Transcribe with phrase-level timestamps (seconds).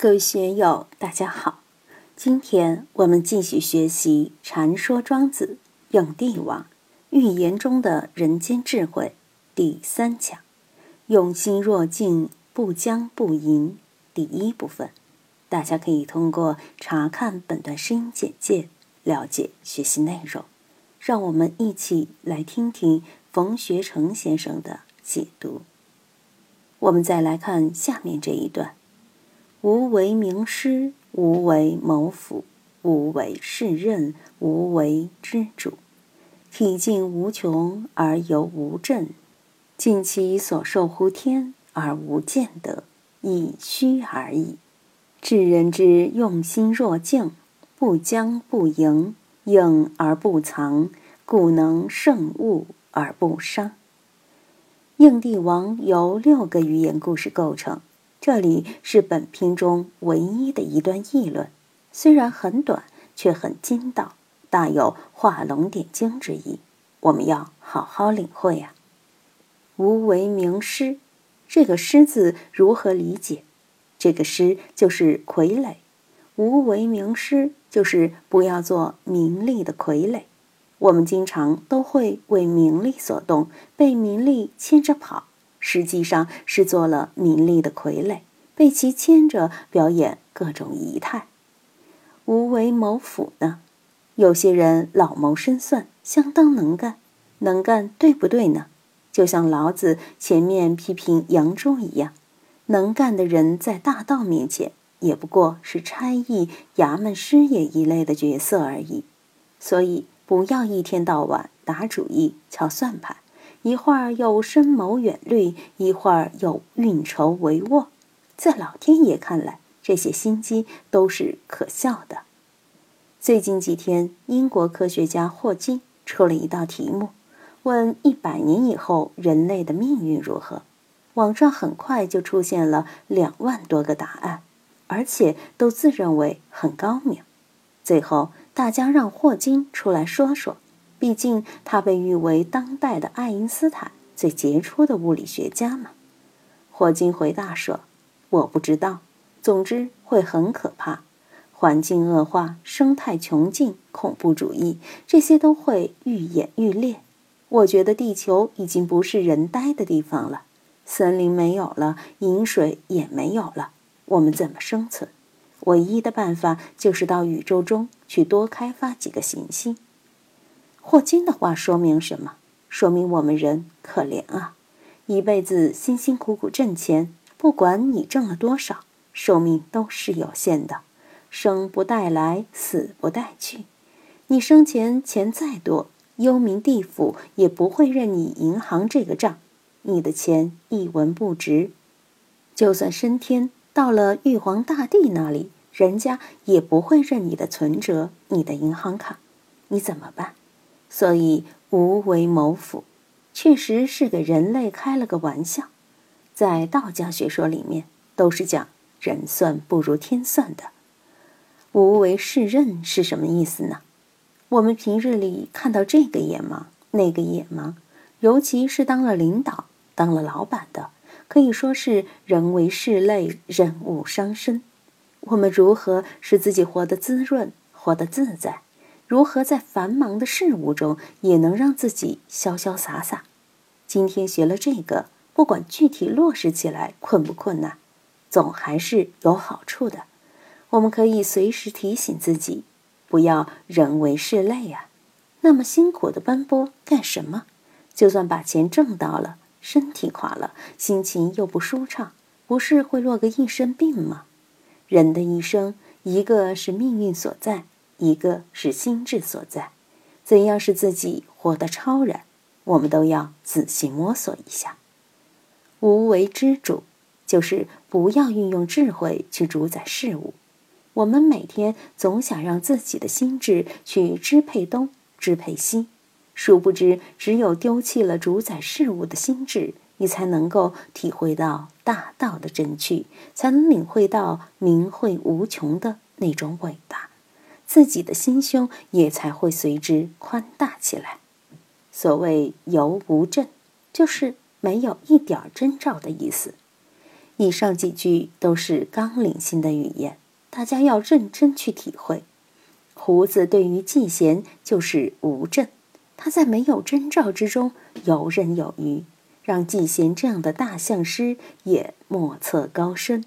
[0.00, 1.58] 各位学友，大家好！
[2.14, 5.58] 今天我们继续学习《禅说庄子·
[5.98, 6.66] 应帝王
[7.10, 9.06] 寓言中的人间智慧》
[9.56, 10.38] 第三讲
[11.08, 13.76] “用心若镜，不将不迎”
[14.14, 14.90] 第一部分。
[15.48, 18.68] 大家可以通过查看本段声音简介
[19.02, 20.44] 了解学习内容。
[21.00, 23.02] 让我们一起来听听
[23.32, 25.62] 冯学成先生的解读。
[26.78, 28.76] 我们再来看下面这一段。
[29.60, 32.44] 无为名师，无为谋府，
[32.82, 35.72] 无为世任，无为之主。
[36.52, 39.08] 体尽无穷而犹无正，
[39.76, 42.84] 尽其所受乎天而无见得，
[43.20, 44.56] 亦虚而已。
[45.20, 47.32] 至人之用心若镜，
[47.76, 50.88] 不将不迎，应而不藏，
[51.26, 53.72] 故能胜物而不伤。
[54.98, 57.80] 应帝王由六个寓言故事构成。
[58.30, 61.48] 这里是本篇中唯一的一段议论，
[61.90, 62.84] 虽然很短，
[63.16, 64.16] 却很精到，
[64.50, 66.58] 大有画龙点睛之意。
[67.00, 68.74] 我们要好好领会啊！
[69.76, 70.98] 无为名师，
[71.48, 73.44] 这个“师”字如何理解？
[73.98, 75.76] 这个“师”就是傀儡。
[76.36, 80.24] 无为名师，就是不要做名利的傀儡。
[80.76, 85.24] 我们经常都会为名利所动，被名利牵着跑。
[85.60, 88.20] 实际上是做了名利的傀儡，
[88.54, 91.26] 被其牵着表演各种仪态。
[92.24, 93.60] 无为谋府呢？
[94.16, 96.96] 有些人老谋深算，相当能干，
[97.38, 98.66] 能干对不对呢？
[99.12, 102.12] 就像老子前面批评杨朱一样，
[102.66, 109.04] 能干的人在大道面前也不过是差役、衙门师爷一类的角色而已。
[109.58, 113.16] 所以不要一天到晚打主意、敲算盘。
[113.62, 117.86] 一会儿又深谋远虑，一会儿又运筹帷幄，
[118.36, 122.18] 在老天爷看来，这些心机都是可笑的。
[123.20, 127.08] 最近几天，英国科学家霍金出了一道题目，
[127.64, 130.62] 问一百年以后人类的命运如何。
[131.14, 134.40] 网上很快就出现了两万多个答案，
[134.86, 137.22] 而且都自认为很高明。
[137.82, 140.56] 最后，大家让霍金出来说说。
[140.98, 145.90] 毕竟，他被誉为当代的爱因斯坦，最杰出的物理学家嘛。
[146.72, 147.80] 霍金回答说
[148.30, 148.98] ：“我不知道，
[149.40, 151.02] 总之会很可怕，
[151.52, 157.00] 环境恶化、生态穷尽、恐怖主义，这些都会愈演愈烈。
[157.48, 160.42] 我觉得地球已经不是人待的地方了，
[160.84, 163.70] 森林没有了，饮水也没有了，
[164.04, 165.08] 我们怎么生存？
[165.60, 169.76] 唯一的办法就是到宇宙中去多开发几个行星。”
[170.90, 172.36] 霍金的话说明什么？
[172.70, 174.54] 说明我们人可怜啊，
[175.04, 178.80] 一辈子辛辛苦苦挣钱，不管你挣了多少，
[179.12, 180.78] 寿命都是有限的，
[181.28, 183.66] 生不带来，死不带去。
[184.28, 189.36] 你生前钱再多，幽冥地府也不会认你银行这个账，
[189.82, 191.70] 你的钱一文不值。
[192.54, 199.18] 就算升天到了玉皇大帝那里，人家也不会认你的存折、你的银行卡，
[199.68, 200.32] 你怎么办？
[200.90, 202.84] 所以，无为谋福，
[203.32, 205.64] 确实是给人类开了个玩笑。
[206.34, 207.84] 在道家学说里面，
[208.16, 208.68] 都是讲
[209.00, 210.64] 人算不如天算的。
[211.72, 213.80] 无为是任是什么意思呢？
[214.48, 217.76] 我们平日里看到这个也忙，那个也忙，
[218.20, 220.88] 尤其是当了领导、当了老板的，
[221.28, 224.62] 可以说是人为事累，任务伤身。
[225.20, 228.62] 我们如何使自己活得滋润，活得自在？
[229.08, 233.24] 如何在繁忙的事物中也能让自己潇潇洒洒？
[233.86, 237.78] 今天学了这个，不管具体落实起来困不困难，
[238.28, 240.02] 总还是有好处的。
[240.68, 242.64] 我们可以随时提醒自己，
[243.08, 244.88] 不要人为事累啊！
[245.40, 247.46] 那么辛苦的奔波干什么？
[247.94, 252.12] 就算把钱挣到了，身体垮了，心情又不舒畅，
[252.46, 254.24] 不是会落个一身病吗？
[254.86, 257.64] 人的一生，一个是命运所在。
[257.98, 259.70] 一个是心智所在，
[260.24, 262.22] 怎样使自己活得超然，
[262.64, 264.76] 我们都要仔细摸索一下。
[265.80, 266.82] 无为之主，
[267.26, 270.34] 就是不要运用智慧去主宰事物。
[270.94, 275.86] 我们每天总想让自己的心智去支配东、支配西，
[276.34, 287.07] 殊不知，只有丢弃了主宰事物的心智，你才能够体会到大道的真趣，才能领会到明慧无穷的那种伟大。
[287.68, 291.18] 自己的心胸也才会随之宽大起来。
[291.92, 293.48] 所谓“游无阵”，
[293.92, 296.54] 就是没有一点征兆的意思。
[297.36, 300.16] 以上几句都是纲领性的语言，
[300.48, 302.24] 大家要认真去体会。
[302.94, 305.68] 胡子对于季贤就是无证，
[306.16, 307.72] 他在没有征兆之中
[308.04, 309.04] 游刃有余，
[309.44, 313.24] 让季贤这样的大相师也莫测高深。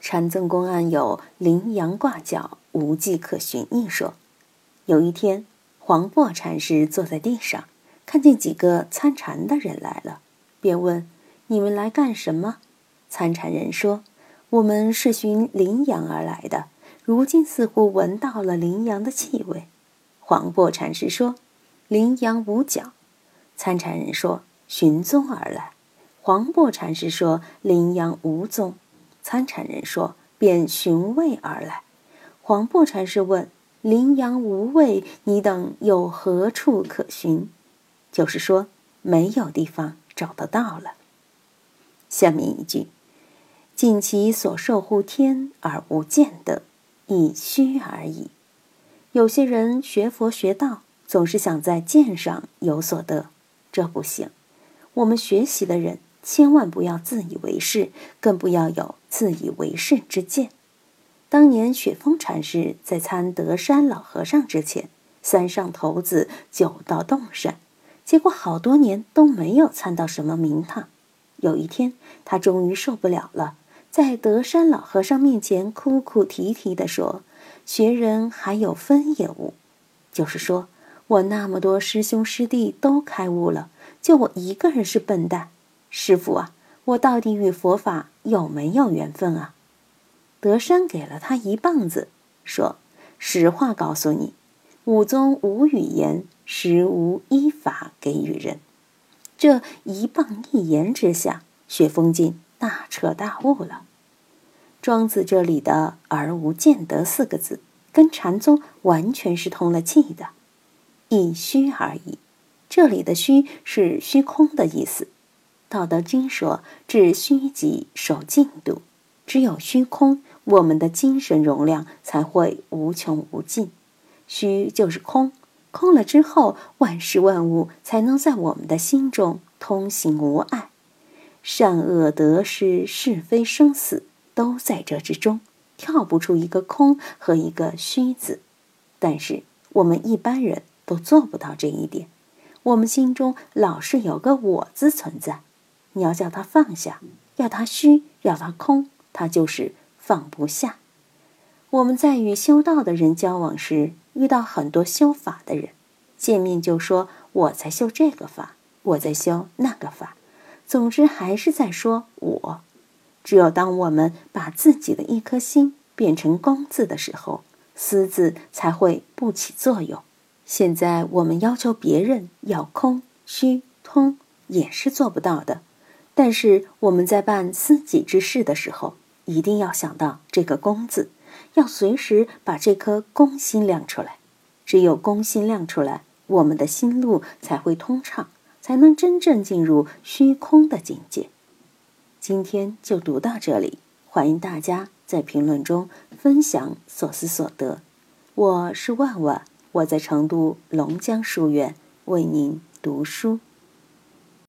[0.00, 4.14] 禅宗公案有羚羊挂角，无迹可寻一说。
[4.86, 5.44] 有一天，
[5.78, 7.64] 黄檗禅师坐在地上，
[8.06, 10.20] 看见几个参禅的人来了，
[10.60, 11.08] 便问
[11.48, 12.58] ：“你们来干什么？”
[13.08, 14.02] 参禅人说
[14.50, 16.66] ：“我们是寻羚羊而来的。”
[17.04, 19.66] 如今似乎闻到了羚羊的气味，
[20.20, 21.34] 黄檗禅师说
[21.88, 22.92] ：“羚羊无角。”
[23.56, 25.72] 参禅人说：“寻踪而来。”
[26.22, 28.74] 黄檗禅师说：“羚羊无踪。”
[29.22, 31.82] 参禅人说：“便寻味而来。”
[32.50, 33.48] 黄檗禅师问
[33.80, 37.48] ：“羚羊无味，你等有何处可寻？”
[38.10, 38.66] 就是说，
[39.02, 40.94] 没有地方找得到了。
[42.08, 42.88] 下面一句
[43.76, 46.62] ：“尽其所受乎天而无见得。”
[47.06, 48.30] 以虚而已。
[49.12, 53.26] 有些人学佛学道，总是想在见上有所得，
[53.70, 54.28] 这不行。
[54.94, 60.50] 我们学习的人，千万不要自以为是，更不要有自以为是之见。
[61.30, 64.88] 当年雪峰禅师在参德山老和尚之前，
[65.22, 67.54] 三上头子九道洞山，
[68.04, 70.88] 结果好多年都没有参到什么名堂。
[71.36, 71.92] 有一天，
[72.24, 73.54] 他终于受不了了。
[73.92, 77.22] 在德山老和尚面前哭哭啼啼地说
[77.64, 79.54] ：“学人还有分也悟，
[80.12, 80.66] 就是说
[81.06, 83.68] 我那么多师兄师弟都开悟了，
[84.02, 85.50] 就我一个人是笨蛋。
[85.90, 86.50] 师傅啊，
[86.86, 89.54] 我到底与佛法有没有缘分啊？”
[90.40, 92.08] 德山给了他一棒子，
[92.44, 92.76] 说
[93.18, 94.32] ：“实话告诉你，
[94.84, 98.58] 武宗无语言，实无依法给予人。”
[99.36, 102.40] 这一棒一言之下，雪峰进。
[102.58, 103.84] 大彻大悟了。
[104.82, 107.60] 庄子这里的“而无见得”四个字，
[107.90, 110.28] 跟禅宗完全是通了气的。
[111.08, 112.18] 一虚而已，
[112.68, 115.08] 这里的“虚”是虚空的意思。
[115.70, 118.82] 道德经说：“至虚极，守静笃。”
[119.26, 123.70] 只有虚空，我们的精神容量才会无穷无尽。
[124.26, 125.32] 虚就是空，
[125.70, 130.70] 空了之后，万事万物才能在我们的心中通行无碍。
[131.42, 134.04] 善恶得失是非生死
[134.34, 135.40] 都在这之中，
[135.76, 138.40] 跳不出一个空和一个虚字。
[138.98, 142.08] 但是我们一般人都做不到这一点，
[142.64, 145.40] 我们心中老是有个我字存在。
[145.94, 147.00] 你要叫他放下，
[147.36, 150.76] 要他虚，要他空，他就是放不下。
[151.70, 155.68] 我们在与修道的人交往时，遇到很多修法的人，
[156.18, 160.16] 见面就说我在修这个法，我在修那个法。
[160.66, 162.60] 总之，还是在说我。
[163.22, 167.44] 只有当我们把自己的一颗心变成公字的时候，
[167.76, 170.02] 私字才会不起作用。
[170.44, 174.18] 现在我们要求别人要空、虚、通，
[174.48, 175.60] 也是做不到的。
[176.14, 178.94] 但是我们在办私己之事的时候，
[179.30, 181.10] 一定要想到这个公字，
[181.54, 184.16] 要随时把这颗公心亮出来。
[184.66, 188.28] 只有公心亮出来，我们的心路才会通畅。
[188.60, 191.30] 才能真正进入虚空的境界。
[192.20, 197.80] 今天就读到这里，欢迎大家在评论中分享所思所得。
[198.34, 203.40] 我是万万，我在成都龙江书院为您读书。